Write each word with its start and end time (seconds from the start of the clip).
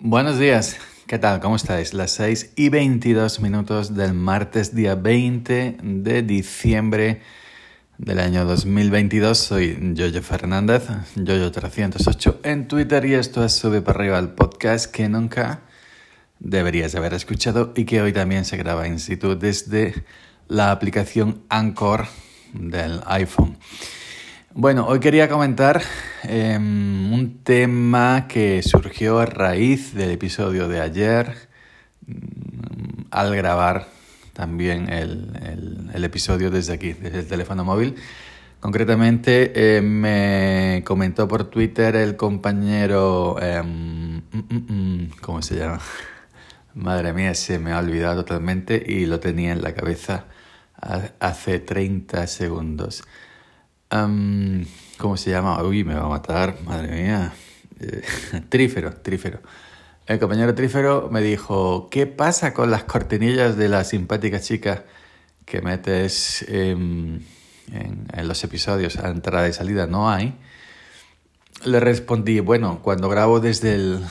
Buenos 0.00 0.38
días, 0.38 0.76
¿qué 1.08 1.18
tal? 1.18 1.40
¿Cómo 1.40 1.56
estáis? 1.56 1.92
Las 1.92 2.12
6 2.12 2.52
y 2.54 2.68
22 2.68 3.40
minutos 3.40 3.96
del 3.96 4.14
martes 4.14 4.72
día 4.72 4.94
20 4.94 5.78
de 5.82 6.22
diciembre 6.22 7.20
del 7.96 8.20
año 8.20 8.44
2022. 8.44 9.36
Soy 9.36 9.96
Jojo 9.98 10.22
Fernández, 10.22 10.88
Jojo308 11.16 12.36
en 12.44 12.68
Twitter 12.68 13.04
y 13.06 13.14
esto 13.14 13.44
es 13.44 13.54
Sube 13.54 13.82
para 13.82 13.98
arriba 13.98 14.20
el 14.20 14.28
podcast 14.28 14.88
que 14.88 15.08
nunca 15.08 15.62
deberías 16.38 16.94
haber 16.94 17.12
escuchado 17.14 17.72
y 17.74 17.84
que 17.84 18.00
hoy 18.00 18.12
también 18.12 18.44
se 18.44 18.56
graba 18.56 18.86
in 18.86 19.00
situ 19.00 19.36
desde 19.36 20.04
la 20.46 20.70
aplicación 20.70 21.42
Anchor 21.48 22.06
del 22.52 23.00
iPhone. 23.04 23.58
Bueno, 24.60 24.88
hoy 24.88 24.98
quería 24.98 25.28
comentar 25.28 25.82
em, 26.24 27.12
un 27.12 27.44
tema 27.44 28.26
que 28.26 28.60
surgió 28.64 29.20
a 29.20 29.24
raíz 29.24 29.94
del 29.94 30.10
episodio 30.10 30.66
de 30.66 30.80
ayer, 30.80 31.32
mm, 32.04 33.02
al 33.12 33.36
grabar 33.36 33.86
también 34.32 34.92
el, 34.92 36.04
episodio 36.04 36.50
desde 36.50 36.72
aquí, 36.72 36.92
desde 36.92 37.20
el 37.20 37.28
teléfono 37.28 37.62
móvil. 37.64 37.94
Concretamente 38.58 39.76
eh, 39.76 39.80
me 39.80 40.82
comentó 40.84 41.28
por 41.28 41.44
Twitter 41.44 41.94
el 41.94 42.16
compañero, 42.16 43.36
em, 43.40 44.16
mm, 44.16 44.72
mm, 44.72 45.10
¿cómo 45.20 45.40
se 45.40 45.54
llama? 45.54 45.78
Madre 46.74 47.12
mía, 47.12 47.32
se 47.34 47.60
me 47.60 47.70
ha 47.70 47.78
olvidado 47.78 48.24
totalmente 48.24 48.82
y 48.84 49.06
lo 49.06 49.20
tenía 49.20 49.52
en 49.52 49.62
la 49.62 49.72
cabeza 49.72 50.24
hace 51.20 51.60
30 51.60 52.26
segundos. 52.26 53.04
¿Cómo 53.90 55.16
se 55.16 55.30
llama? 55.30 55.62
Uy, 55.62 55.84
me 55.84 55.94
va 55.94 56.04
a 56.04 56.08
matar, 56.08 56.56
madre 56.64 57.02
mía. 57.02 57.32
Eh, 57.80 58.02
trífero, 58.48 58.92
trífero. 58.92 59.40
El 60.06 60.18
compañero 60.18 60.54
trífero 60.54 61.08
me 61.10 61.22
dijo, 61.22 61.88
¿qué 61.90 62.06
pasa 62.06 62.52
con 62.54 62.70
las 62.70 62.84
cortinillas 62.84 63.56
de 63.56 63.68
la 63.68 63.84
simpática 63.84 64.40
chica 64.40 64.84
que 65.44 65.60
metes 65.62 66.42
en, 66.48 67.26
los 68.22 68.42
episodios 68.44 68.96
a 68.98 69.08
entrada 69.08 69.48
y 69.48 69.52
salida? 69.52 69.86
No 69.86 70.10
hay. 70.10 70.34
Le 71.64 71.80
respondí, 71.80 72.40
bueno, 72.40 72.80
cuando 72.82 73.08
grabo 73.08 73.40
desde 73.40 73.74
el 73.74 74.04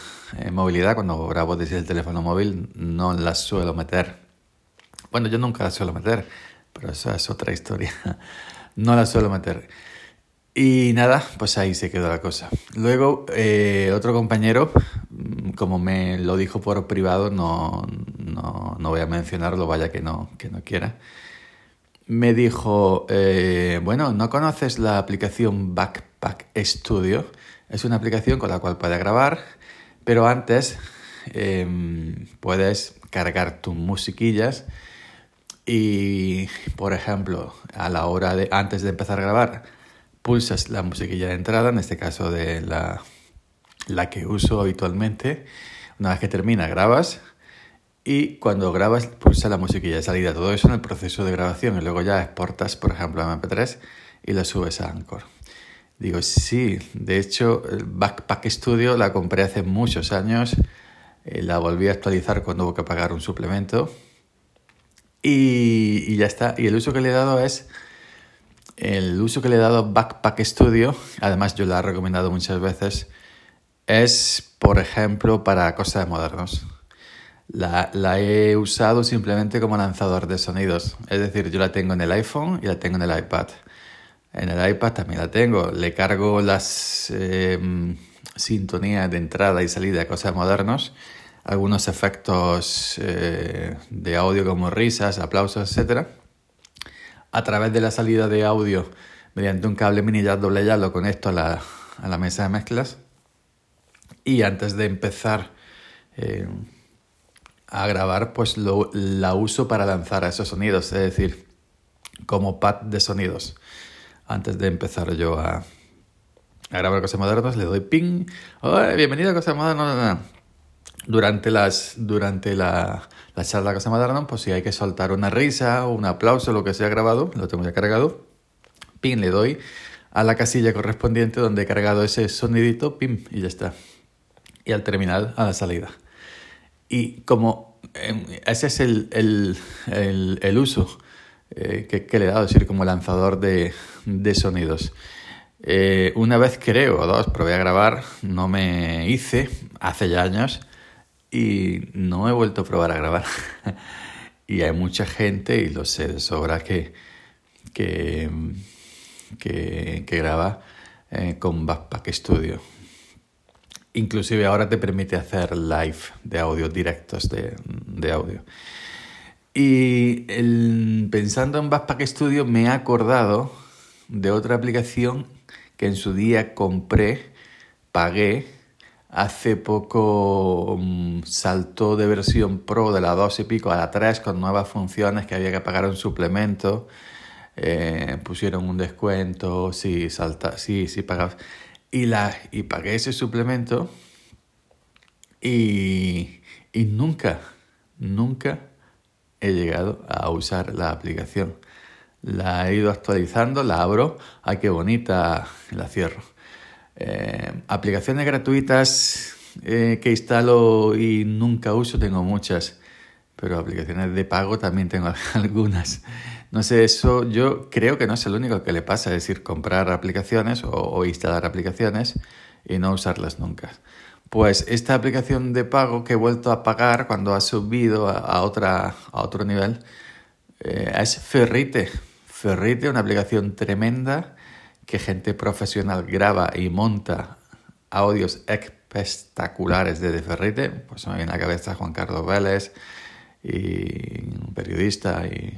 movilidad, 0.51 0.95
cuando 0.95 1.27
grabo 1.27 1.55
desde 1.55 1.77
el 1.77 1.85
teléfono 1.85 2.21
móvil, 2.21 2.69
no 2.75 3.13
las 3.13 3.39
suelo 3.41 3.73
meter. 3.73 4.17
Bueno, 5.11 5.27
yo 5.29 5.37
nunca 5.37 5.63
las 5.63 5.75
suelo 5.75 5.93
meter, 5.93 6.27
pero 6.73 6.91
esa 6.91 7.15
es 7.15 7.29
otra 7.29 7.53
historia. 7.53 7.93
No 8.77 8.95
la 8.95 9.05
suelo 9.05 9.29
meter. 9.29 9.67
Y 10.55 10.93
nada, 10.93 11.23
pues 11.37 11.57
ahí 11.57 11.75
se 11.75 11.91
quedó 11.91 12.07
la 12.07 12.21
cosa. 12.21 12.49
Luego, 12.75 13.25
eh, 13.35 13.91
otro 13.93 14.13
compañero, 14.13 14.71
mm, 15.09 15.51
como 15.51 15.77
me 15.77 16.17
lo 16.17 16.37
dijo 16.37 16.61
por 16.61 16.87
privado, 16.87 17.29
no, 17.29 17.85
no, 18.17 18.77
no 18.79 18.89
voy 18.89 19.01
a 19.01 19.05
mencionarlo, 19.05 19.67
vaya 19.67 19.91
que 19.91 20.01
no, 20.01 20.29
que 20.37 20.49
no 20.49 20.61
quiera, 20.63 20.95
me 22.07 22.33
dijo, 22.33 23.05
eh, 23.09 23.81
bueno, 23.83 24.13
¿no 24.13 24.29
conoces 24.29 24.79
la 24.79 24.97
aplicación 24.97 25.75
Backpack 25.75 26.47
Studio? 26.57 27.25
Es 27.69 27.83
una 27.83 27.97
aplicación 27.97 28.39
con 28.39 28.49
la 28.49 28.59
cual 28.59 28.77
puedes 28.77 28.97
grabar, 28.97 29.39
pero 30.05 30.27
antes 30.27 30.79
em, 31.33 32.27
puedes 32.39 32.95
cargar 33.11 33.61
tus 33.61 33.75
musiquillas 33.75 34.65
y, 35.67 36.47
por 36.77 36.93
ejemplo, 36.93 37.53
a 37.73 37.89
la 37.89 38.05
hora 38.05 38.35
de, 38.35 38.47
antes 38.51 38.81
de 38.83 38.89
empezar 38.89 39.19
a 39.19 39.23
grabar, 39.23 39.63
pulsas 40.21 40.69
la 40.69 40.81
musiquilla 40.81 41.27
de 41.27 41.33
entrada, 41.33 41.69
en 41.69 41.77
este 41.77 41.97
caso 41.97 42.31
de 42.31 42.61
la, 42.61 43.01
la 43.87 44.09
que 44.09 44.25
uso 44.25 44.61
habitualmente. 44.61 45.45
Una 45.99 46.11
vez 46.11 46.19
que 46.19 46.29
termina, 46.29 46.67
grabas 46.67 47.19
y 48.05 48.37
cuando 48.37 48.71
grabas, 48.71 49.07
pulsa 49.07 49.49
la 49.49 49.57
musiquilla 49.57 49.97
de 49.97 50.03
salida. 50.03 50.33
Todo 50.33 50.53
eso 50.53 50.69
en 50.69 50.75
el 50.75 50.81
proceso 50.81 51.25
de 51.25 51.33
grabación 51.33 51.77
y 51.77 51.81
luego 51.81 52.01
ya 52.01 52.23
exportas, 52.23 52.77
por 52.77 52.91
ejemplo, 52.91 53.21
a 53.21 53.41
MP3 53.41 53.77
y 54.25 54.31
lo 54.31 54.45
subes 54.45 54.79
a 54.79 54.89
Anchor. 54.89 55.23
Digo, 55.99 56.21
sí, 56.21 56.79
de 56.93 57.17
hecho, 57.17 57.63
el 57.69 57.83
Backpack 57.83 58.47
Studio 58.47 58.95
la 58.95 59.11
compré 59.11 59.43
hace 59.43 59.63
muchos 59.63 60.13
años, 60.13 60.55
eh, 61.25 61.41
la 61.41 61.57
volví 61.57 61.89
a 61.89 61.91
actualizar 61.91 62.43
cuando 62.43 62.63
hubo 62.63 62.73
que 62.73 62.83
pagar 62.83 63.11
un 63.11 63.19
suplemento 63.19 63.91
y, 65.21 66.15
ya 66.15 66.25
está. 66.25 66.55
Y 66.57 66.67
el 66.67 66.75
uso 66.75 66.93
que 66.93 67.01
le 67.01 67.09
he 67.09 67.13
dado 67.13 67.39
es 67.39 67.67
el 68.77 69.19
uso 69.21 69.41
que 69.41 69.49
le 69.49 69.55
he 69.55 69.59
dado 69.59 69.91
Backpack 69.91 70.39
Studio, 70.41 70.95
además 71.19 71.55
yo 71.55 71.65
la 71.65 71.79
he 71.79 71.81
recomendado 71.81 72.29
muchas 72.29 72.59
veces, 72.59 73.07
es, 73.87 74.53
por 74.59 74.77
ejemplo, 74.77 75.43
para 75.43 75.73
cosas 75.73 76.07
modernos. 76.07 76.67
La, 77.47 77.89
la, 77.93 78.19
he 78.19 78.55
usado 78.57 79.03
simplemente 79.03 79.59
como 79.61 79.77
lanzador 79.77 80.27
de 80.27 80.37
sonidos. 80.37 80.97
Es 81.09 81.19
decir, 81.19 81.49
yo 81.49 81.59
la 81.59 81.71
tengo 81.71 81.93
en 81.93 82.01
el 82.01 82.11
iPhone 82.11 82.59
y 82.61 82.67
la 82.67 82.77
tengo 82.77 82.97
en 82.97 83.03
el 83.03 83.17
iPad. 83.17 83.47
En 84.33 84.49
el 84.49 84.69
iPad 84.69 84.93
también 84.93 85.21
la 85.21 85.31
tengo. 85.31 85.71
Le 85.71 85.93
cargo 85.93 86.41
las 86.41 87.09
eh, 87.09 87.57
sintonías 88.35 89.09
de 89.09 89.17
entrada 89.17 89.63
y 89.63 89.69
salida 89.69 89.99
de 89.99 90.07
cosas 90.07 90.35
modernos 90.35 90.93
algunos 91.47 91.87
efectos 91.87 92.99
eh, 93.01 93.75
de 93.89 94.17
audio 94.17 94.45
como 94.45 94.69
risas, 94.69 95.17
aplausos, 95.17 95.77
etc. 95.77 96.05
A 97.31 97.43
través 97.43 97.71
de 97.71 97.81
la 97.81 97.89
salida 97.89 98.27
de 98.27 98.43
audio, 98.43 98.89
mediante 99.33 99.67
un 99.67 99.75
cable 99.75 100.01
mini 100.01 100.21
jack 100.21 100.39
doble 100.39 100.65
jack, 100.65 100.79
lo 100.79 100.91
conecto 100.91 101.29
a 101.29 101.31
la, 101.31 101.61
a 102.01 102.07
la 102.07 102.17
mesa 102.17 102.43
de 102.43 102.49
mezclas. 102.49 102.97
Y 104.25 104.41
antes 104.41 104.75
de 104.75 104.85
empezar 104.85 105.51
eh, 106.17 106.47
a 107.67 107.87
grabar, 107.87 108.33
pues 108.33 108.57
lo, 108.57 108.89
la 108.93 109.33
uso 109.33 109.69
para 109.69 109.85
lanzar 109.85 110.25
esos 110.25 110.49
sonidos, 110.49 110.91
es 110.91 110.99
decir, 110.99 111.47
como 112.25 112.59
pad 112.59 112.81
de 112.81 112.99
sonidos. 112.99 113.55
Antes 114.27 114.57
de 114.57 114.67
empezar 114.67 115.13
yo 115.13 115.39
a, 115.39 115.63
a 116.71 116.77
grabar 116.77 117.01
cosas 117.01 117.21
modernas, 117.21 117.55
le 117.55 117.63
doy 117.63 117.79
ping. 117.79 118.25
bienvenido 118.97 119.31
a 119.31 119.33
cosas 119.33 119.55
modernas 119.55 120.17
durante, 121.07 121.49
las, 121.49 121.95
durante 121.97 122.55
la, 122.55 123.09
la 123.35 123.43
charla 123.43 123.73
que 123.73 123.79
se 123.79 123.89
me 123.89 123.97
dieron, 123.97 124.27
pues 124.27 124.41
si 124.41 124.51
hay 124.51 124.61
que 124.61 124.71
soltar 124.71 125.11
una 125.11 125.29
risa 125.29 125.87
o 125.87 125.93
un 125.93 126.05
aplauso, 126.05 126.51
lo 126.51 126.63
que 126.63 126.73
sea 126.73 126.89
grabado, 126.89 127.31
lo 127.35 127.47
tengo 127.47 127.63
ya 127.63 127.73
cargado, 127.73 128.25
pin, 128.99 129.21
le 129.21 129.29
doy 129.29 129.57
a 130.11 130.23
la 130.23 130.35
casilla 130.35 130.73
correspondiente 130.73 131.39
donde 131.39 131.63
he 131.63 131.65
cargado 131.65 132.03
ese 132.03 132.27
sonidito, 132.29 132.97
pim, 132.97 133.23
y 133.31 133.41
ya 133.41 133.47
está. 133.47 133.73
Y 134.65 134.73
al 134.73 134.83
terminar, 134.83 135.33
a 135.37 135.45
la 135.45 135.53
salida. 135.53 135.89
Y 136.89 137.21
como 137.21 137.79
em, 137.93 138.25
ese 138.45 138.67
es 138.67 138.79
el, 138.79 139.07
el, 139.11 139.57
el, 140.41 140.57
uso 140.57 140.97
eh, 141.51 141.87
que, 141.89 142.05
que, 142.05 142.19
le 142.19 142.25
he 142.25 142.27
dado, 142.27 142.45
es 142.45 142.51
decir, 142.51 142.67
como 142.67 142.83
lanzador 142.83 143.39
de, 143.39 143.73
de 144.05 144.35
sonidos. 144.35 144.93
Eh, 145.63 146.13
una 146.15 146.37
vez 146.37 146.59
creo, 146.63 146.99
o 146.99 147.07
dos, 147.07 147.27
probé 147.27 147.53
a 147.53 147.57
grabar, 147.57 148.03
no 148.21 148.47
me 148.47 149.09
hice, 149.09 149.49
hace 149.79 150.09
ya 150.09 150.23
años, 150.23 150.61
y 151.31 151.89
no 151.93 152.29
he 152.29 152.31
vuelto 152.31 152.61
a 152.61 152.65
probar 152.65 152.91
a 152.91 152.97
grabar. 152.97 153.25
y 154.47 154.61
hay 154.61 154.71
mucha 154.71 155.05
gente, 155.05 155.57
y 155.57 155.69
lo 155.69 155.85
sé 155.85 156.07
de 156.07 156.19
sobra, 156.19 156.59
que, 156.59 156.93
que, 157.73 158.29
que, 159.39 160.03
graba 160.05 160.61
eh, 161.11 161.35
con 161.39 161.65
Backpack 161.65 162.09
Studio. 162.09 162.61
Inclusive 163.93 164.45
ahora 164.45 164.69
te 164.69 164.77
permite 164.77 165.15
hacer 165.15 165.57
live 165.57 165.97
de 166.23 166.39
audio, 166.39 166.69
directos 166.69 167.29
de, 167.29 167.55
de 167.65 168.11
audio. 168.11 168.43
Y 169.53 170.25
el, 170.31 171.07
pensando 171.11 171.57
en 171.57 171.71
Backpack 171.71 172.01
Studio 172.03 172.45
me 172.45 172.65
he 172.65 172.67
acordado 172.67 173.51
de 174.07 174.29
otra 174.29 174.53
aplicación 174.53 175.25
que 175.77 175.87
en 175.87 175.95
su 175.95 176.13
día 176.13 176.53
compré, 176.53 177.31
pagué 177.91 178.45
Hace 179.17 179.55
poco 179.57 180.77
mm, 180.79 181.23
saltó 181.23 181.95
de 181.95 182.05
versión 182.05 182.59
Pro 182.59 182.91
de 182.93 183.01
la 183.01 183.15
2 183.15 183.39
y 183.39 183.43
pico 183.45 183.71
a 183.71 183.75
la 183.75 183.89
3 183.89 184.19
con 184.19 184.39
nuevas 184.39 184.67
funciones 184.69 185.25
que 185.25 185.33
había 185.33 185.51
que 185.51 185.59
pagar 185.59 185.85
un 185.85 185.95
suplemento. 185.95 186.87
Eh, 187.55 188.19
pusieron 188.23 188.69
un 188.69 188.77
descuento, 188.77 189.73
sí, 189.73 190.11
salta, 190.11 190.59
sí, 190.59 190.87
sí 190.87 191.01
pagabas. 191.01 191.37
Y, 191.89 192.05
y 192.51 192.63
pagué 192.63 192.93
ese 192.93 193.11
suplemento 193.11 193.89
y, 195.41 196.41
y 196.71 196.85
nunca, 196.85 197.39
nunca 197.97 198.69
he 199.39 199.51
llegado 199.53 200.05
a 200.07 200.29
usar 200.29 200.75
la 200.75 200.91
aplicación. 200.91 201.55
La 202.21 202.69
he 202.69 202.75
ido 202.75 202.91
actualizando, 202.91 203.63
la 203.63 203.81
abro, 203.81 204.19
ay 204.43 204.57
qué 204.57 204.69
bonita, 204.69 205.47
la 205.71 205.87
cierro. 205.87 206.21
Eh, 206.99 207.61
aplicaciones 207.67 208.25
gratuitas 208.25 209.35
eh, 209.61 209.99
que 210.01 210.09
instalo 210.09 210.95
y 210.95 211.25
nunca 211.25 211.75
uso, 211.75 211.99
tengo 211.99 212.23
muchas, 212.23 212.79
pero 213.35 213.59
aplicaciones 213.59 214.15
de 214.15 214.25
pago 214.25 214.57
también 214.57 214.89
tengo 214.89 215.13
algunas. 215.35 216.01
No 216.49 216.63
sé, 216.63 216.83
eso 216.83 217.29
yo 217.29 217.69
creo 217.69 217.97
que 217.99 218.07
no 218.07 218.15
es 218.15 218.25
el 218.25 218.33
único 218.33 218.63
que 218.63 218.71
le 218.71 218.81
pasa, 218.81 219.11
es 219.11 219.23
decir, 219.23 219.43
comprar 219.43 219.91
aplicaciones 219.91 220.63
o, 220.63 221.05
instalar 221.05 221.45
aplicaciones 221.45 222.19
y 222.65 222.79
no 222.79 222.93
usarlas 222.93 223.39
nunca. 223.39 223.69
Pues 224.29 224.65
esta 224.67 224.95
aplicación 224.95 225.53
de 225.53 225.65
pago 225.65 226.03
que 226.03 226.13
he 226.13 226.15
vuelto 226.15 226.51
a 226.51 226.63
pagar 226.63 227.07
cuando 227.07 227.35
ha 227.35 227.41
subido 227.41 228.09
a, 228.09 228.41
otra, 228.41 228.95
a 229.11 229.21
otro 229.21 229.45
nivel 229.45 229.79
eh, 230.61 230.91
es 230.99 231.17
Ferrite. 231.19 231.89
Ferrite, 232.25 232.89
una 232.89 233.01
aplicación 233.01 233.55
tremenda 233.55 234.36
que 234.87 234.99
gente 234.99 235.35
profesional 235.35 236.05
graba 236.05 236.49
y 236.55 236.69
monta 236.69 237.37
audios 237.89 238.41
espectaculares 238.47 239.99
de 239.99 240.23
Ferrite. 240.23 240.69
Pues 240.69 241.05
me 241.07 241.17
viene 241.17 241.31
a 241.31 241.35
la 241.35 241.41
cabeza 241.41 241.75
Juan 241.75 241.93
Carlos 241.93 242.25
Vélez, 242.25 242.71
y 243.43 244.23
un 244.29 244.53
periodista 244.55 245.27
y 245.27 245.57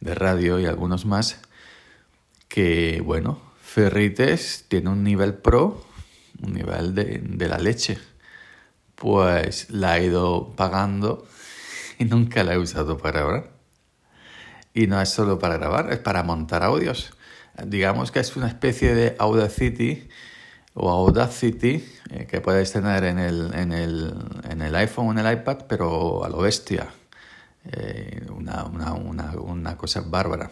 de 0.00 0.14
radio 0.14 0.60
y 0.60 0.66
algunos 0.66 1.06
más. 1.06 1.40
Que 2.46 3.02
bueno, 3.04 3.42
Ferrites 3.60 4.66
tiene 4.68 4.90
un 4.90 5.02
nivel 5.02 5.34
pro, 5.34 5.84
un 6.40 6.54
nivel 6.54 6.94
de, 6.94 7.20
de 7.22 7.48
la 7.48 7.58
leche. 7.58 7.98
Pues 8.94 9.70
la 9.70 9.98
he 9.98 10.06
ido 10.06 10.54
pagando 10.56 11.26
y 11.98 12.04
nunca 12.04 12.44
la 12.44 12.54
he 12.54 12.58
usado 12.58 12.96
para 12.96 13.20
grabar. 13.20 13.50
Y 14.72 14.86
no 14.86 15.00
es 15.02 15.08
solo 15.08 15.40
para 15.40 15.56
grabar, 15.58 15.92
es 15.92 15.98
para 15.98 16.22
montar 16.22 16.62
audios. 16.62 17.12
Digamos 17.66 18.10
que 18.10 18.20
es 18.20 18.36
una 18.36 18.48
especie 18.48 18.94
de 18.94 19.16
Audacity 19.18 20.08
o 20.74 20.90
Audacity 20.90 21.84
eh, 22.10 22.26
que 22.26 22.40
puedes 22.40 22.72
tener 22.72 23.04
en 23.04 23.18
el, 23.18 23.52
en, 23.54 23.72
el, 23.72 24.14
en 24.48 24.62
el 24.62 24.74
iPhone 24.76 25.08
o 25.08 25.12
en 25.12 25.18
el 25.18 25.32
iPad, 25.32 25.66
pero 25.68 26.24
a 26.24 26.28
lo 26.28 26.38
bestia. 26.38 26.88
Eh, 27.72 28.26
una, 28.30 28.64
una, 28.64 28.94
una, 28.94 29.32
una 29.32 29.76
cosa 29.76 30.02
bárbara. 30.02 30.50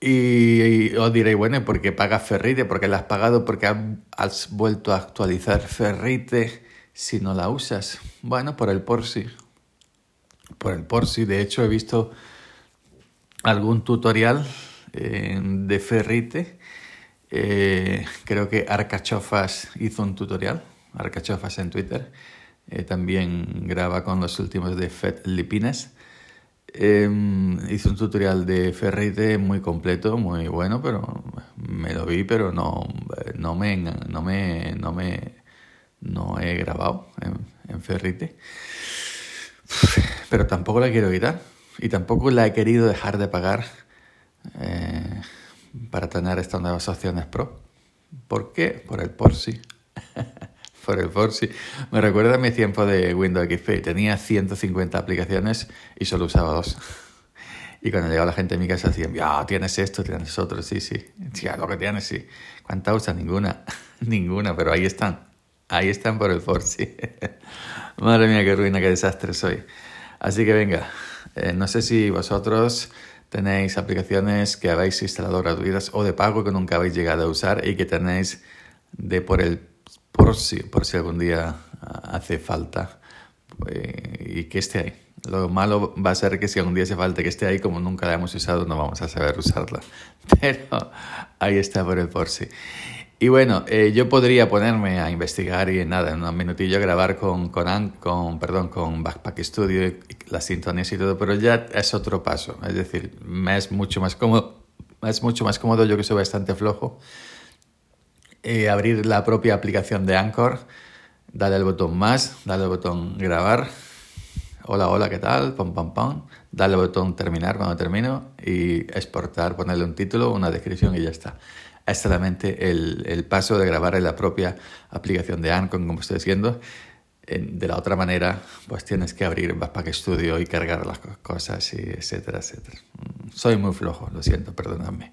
Y, 0.00 0.94
os 0.96 1.12
diréis, 1.12 1.36
bueno, 1.36 1.64
¿por 1.64 1.80
qué 1.80 1.92
pagas 1.92 2.22
Ferrite? 2.22 2.64
¿Por 2.64 2.80
qué 2.80 2.88
la 2.88 2.98
has 2.98 3.02
pagado? 3.04 3.44
¿Por 3.44 3.58
qué 3.58 3.74
has 4.16 4.50
vuelto 4.50 4.92
a 4.92 4.96
actualizar 4.96 5.60
Ferrite 5.60 6.64
si 6.92 7.20
no 7.20 7.34
la 7.34 7.48
usas? 7.48 7.98
Bueno, 8.22 8.56
por 8.56 8.70
el 8.70 8.82
Porsi. 8.82 9.26
Por 10.56 10.72
el 10.72 10.84
Porsi. 10.84 11.24
De 11.24 11.40
hecho, 11.40 11.64
he 11.64 11.68
visto 11.68 12.12
algún 13.42 13.82
tutorial 13.82 14.46
eh, 14.92 15.40
de 15.42 15.78
Ferrite. 15.78 16.58
Eh, 17.30 18.04
creo 18.24 18.48
que 18.48 18.66
Arcachofas 18.68 19.68
hizo 19.78 20.02
un 20.02 20.14
tutorial. 20.14 20.62
Arcachofas 20.94 21.58
en 21.58 21.70
Twitter. 21.70 22.12
Eh, 22.70 22.82
también 22.82 23.66
graba 23.66 24.04
con 24.04 24.20
los 24.20 24.38
últimos 24.40 24.76
de 24.76 24.90
Fed 24.90 25.24
Lipines. 25.24 25.92
Em, 26.74 27.58
hice 27.70 27.88
un 27.88 27.96
tutorial 27.96 28.44
de 28.44 28.72
Ferrite 28.74 29.38
muy 29.38 29.60
completo, 29.60 30.18
muy 30.18 30.48
bueno, 30.48 30.82
pero 30.82 31.24
me 31.56 31.94
lo 31.94 32.04
vi, 32.04 32.24
pero 32.24 32.52
no, 32.52 32.86
no, 33.36 33.54
me, 33.54 33.76
no, 33.76 34.22
me, 34.22 34.74
no, 34.78 34.92
me, 34.92 35.34
no 36.00 36.38
he 36.40 36.54
grabado 36.56 37.08
en, 37.22 37.80
Ferrite. 37.80 38.36
Pero 40.30 40.46
tampoco 40.46 40.80
la 40.80 40.90
quiero 40.90 41.10
quitar 41.10 41.40
y 41.78 41.88
tampoco 41.88 42.30
la 42.30 42.46
he 42.46 42.52
querido 42.52 42.86
dejar 42.86 43.18
de 43.18 43.28
pagar 43.28 43.64
eh, 44.60 45.22
para 45.90 46.08
tener 46.08 46.38
estas 46.38 46.60
nuevas 46.60 46.88
opciones 46.88 47.26
Pro. 47.26 47.60
¿Por 48.26 48.52
qué? 48.52 48.82
Por 48.86 49.00
el 49.00 49.10
por 49.10 49.32
por 50.88 50.98
el 50.98 51.10
Forsi. 51.10 51.50
Me 51.90 52.00
recuerda 52.00 52.38
mi 52.38 52.50
tiempo 52.50 52.86
de 52.86 53.14
Windows 53.14 53.46
XP. 53.46 53.82
Tenía 53.82 54.16
150 54.16 54.96
aplicaciones 54.96 55.68
y 55.98 56.06
solo 56.06 56.24
usaba 56.24 56.52
dos. 56.52 56.78
Y 57.82 57.90
cuando 57.90 58.08
llegaba 58.08 58.26
la 58.26 58.32
gente 58.32 58.54
a 58.54 58.58
mi 58.58 58.66
casa 58.66 58.88
decían, 58.88 59.12
ya, 59.12 59.44
tienes 59.46 59.78
esto, 59.78 60.02
tienes 60.02 60.38
otro, 60.38 60.62
sí, 60.62 60.80
sí. 60.80 60.96
Ya, 61.34 61.58
lo 61.58 61.68
que 61.68 61.76
tienes, 61.76 62.04
sí. 62.04 62.26
¿Cuántas? 62.62 63.14
Ninguna. 63.14 63.64
Ninguna, 64.00 64.56
pero 64.56 64.72
ahí 64.72 64.86
están. 64.86 65.28
Ahí 65.68 65.90
están 65.90 66.18
por 66.18 66.30
el 66.30 66.40
Forsi. 66.40 66.96
Madre 67.98 68.26
mía, 68.26 68.42
qué 68.42 68.56
ruina, 68.56 68.80
qué 68.80 68.88
desastre 68.88 69.34
soy. 69.34 69.62
Así 70.18 70.46
que 70.46 70.54
venga, 70.54 70.88
eh, 71.36 71.52
no 71.52 71.68
sé 71.68 71.82
si 71.82 72.08
vosotros 72.08 72.90
tenéis 73.28 73.78
aplicaciones 73.78 74.56
que 74.56 74.70
habéis 74.70 75.02
instalado 75.02 75.42
gratuitas 75.42 75.90
o 75.92 76.04
de 76.04 76.12
pago 76.12 76.44
que 76.44 76.50
nunca 76.50 76.76
habéis 76.76 76.94
llegado 76.94 77.24
a 77.24 77.28
usar 77.28 77.66
y 77.66 77.76
que 77.76 77.84
tenéis 77.84 78.42
de 78.92 79.20
por 79.20 79.40
el 79.40 79.60
por 80.12 80.36
si, 80.36 80.62
por 80.62 80.84
si 80.84 80.96
algún 80.96 81.18
día 81.18 81.56
hace 81.80 82.38
falta 82.38 82.98
eh, 83.68 84.34
y 84.34 84.44
que 84.44 84.58
esté 84.58 84.78
ahí. 84.78 84.92
Lo 85.28 85.48
malo 85.48 85.94
va 85.94 86.12
a 86.12 86.14
ser 86.14 86.38
que 86.38 86.48
si 86.48 86.58
algún 86.58 86.74
día 86.74 86.84
hace 86.84 86.96
falta 86.96 87.22
que 87.22 87.28
esté 87.28 87.46
ahí, 87.46 87.58
como 87.58 87.80
nunca 87.80 88.06
la 88.06 88.14
hemos 88.14 88.34
usado, 88.34 88.64
no 88.66 88.76
vamos 88.76 89.02
a 89.02 89.08
saber 89.08 89.38
usarla. 89.38 89.80
Pero 90.40 90.90
ahí 91.38 91.56
está 91.56 91.84
por 91.84 91.98
el 91.98 92.08
por 92.08 92.28
si. 92.28 92.46
Y 93.20 93.28
bueno, 93.28 93.64
eh, 93.66 93.92
yo 93.92 94.08
podría 94.08 94.48
ponerme 94.48 95.00
a 95.00 95.10
investigar 95.10 95.70
y 95.70 95.84
nada, 95.84 96.12
en 96.12 96.22
un 96.22 96.36
minutillo 96.36 96.78
grabar 96.80 97.16
con, 97.16 97.48
con, 97.48 97.90
con, 97.98 98.38
perdón, 98.38 98.68
con 98.68 99.02
Backpack 99.02 99.40
Studio, 99.40 99.92
las 100.28 100.44
sintonías 100.44 100.92
y 100.92 100.98
todo, 100.98 101.18
pero 101.18 101.34
ya 101.34 101.66
es 101.74 101.94
otro 101.94 102.22
paso. 102.22 102.58
Es 102.64 102.74
decir, 102.74 103.18
me 103.24 103.56
es 103.56 103.72
mucho 103.72 104.00
más 104.00 104.14
cómodo, 104.14 104.62
es 105.02 105.20
mucho 105.22 105.44
más 105.44 105.58
cómodo, 105.58 105.84
yo 105.84 105.96
que 105.96 106.04
soy 106.04 106.16
bastante 106.16 106.54
flojo 106.54 107.00
eh, 108.42 108.68
abrir 108.68 109.04
la 109.04 109.24
propia 109.24 109.54
aplicación 109.54 110.06
de 110.06 110.16
Anchor, 110.16 110.60
darle 111.32 111.56
el 111.56 111.64
botón 111.64 111.98
más, 111.98 112.36
darle 112.44 112.64
el 112.64 112.70
botón 112.70 113.18
grabar, 113.18 113.68
hola, 114.64 114.88
hola, 114.88 115.10
¿qué 115.10 115.18
tal? 115.18 115.54
Pam, 115.54 115.74
pam, 115.74 115.92
pam, 115.92 116.22
darle 116.52 116.76
el 116.76 116.82
botón 116.82 117.16
terminar 117.16 117.56
cuando 117.56 117.76
termino 117.76 118.30
y 118.40 118.80
exportar, 118.96 119.56
ponerle 119.56 119.84
un 119.84 119.94
título, 119.94 120.32
una 120.32 120.50
descripción 120.50 120.94
y 120.94 121.02
ya 121.02 121.10
está. 121.10 121.36
Es 121.88 121.98
solamente 121.98 122.70
el, 122.70 123.04
el 123.06 123.24
paso 123.24 123.58
de 123.58 123.66
grabar 123.66 123.94
en 123.94 124.04
la 124.04 124.14
propia 124.14 124.56
aplicación 124.90 125.40
de 125.40 125.52
Anchor, 125.52 125.86
como 125.86 126.00
estoy 126.00 126.16
diciendo. 126.16 126.60
De 127.26 127.68
la 127.68 127.76
otra 127.76 127.94
manera, 127.94 128.40
pues 128.68 128.84
tienes 128.84 129.12
que 129.12 129.24
abrir 129.24 129.52
Backpack 129.52 129.92
Studio 129.92 130.38
y 130.38 130.46
cargar 130.46 130.86
las 130.86 130.98
cosas, 130.98 131.74
y 131.74 131.76
etcétera, 131.76 132.38
etcétera. 132.38 132.78
Mm, 132.94 133.30
soy 133.34 133.58
muy 133.58 133.74
flojo, 133.74 134.08
lo 134.14 134.22
siento, 134.22 134.54
perdonadme. 134.54 135.12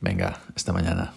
Venga, 0.00 0.40
hasta 0.54 0.72
mañana. 0.72 1.12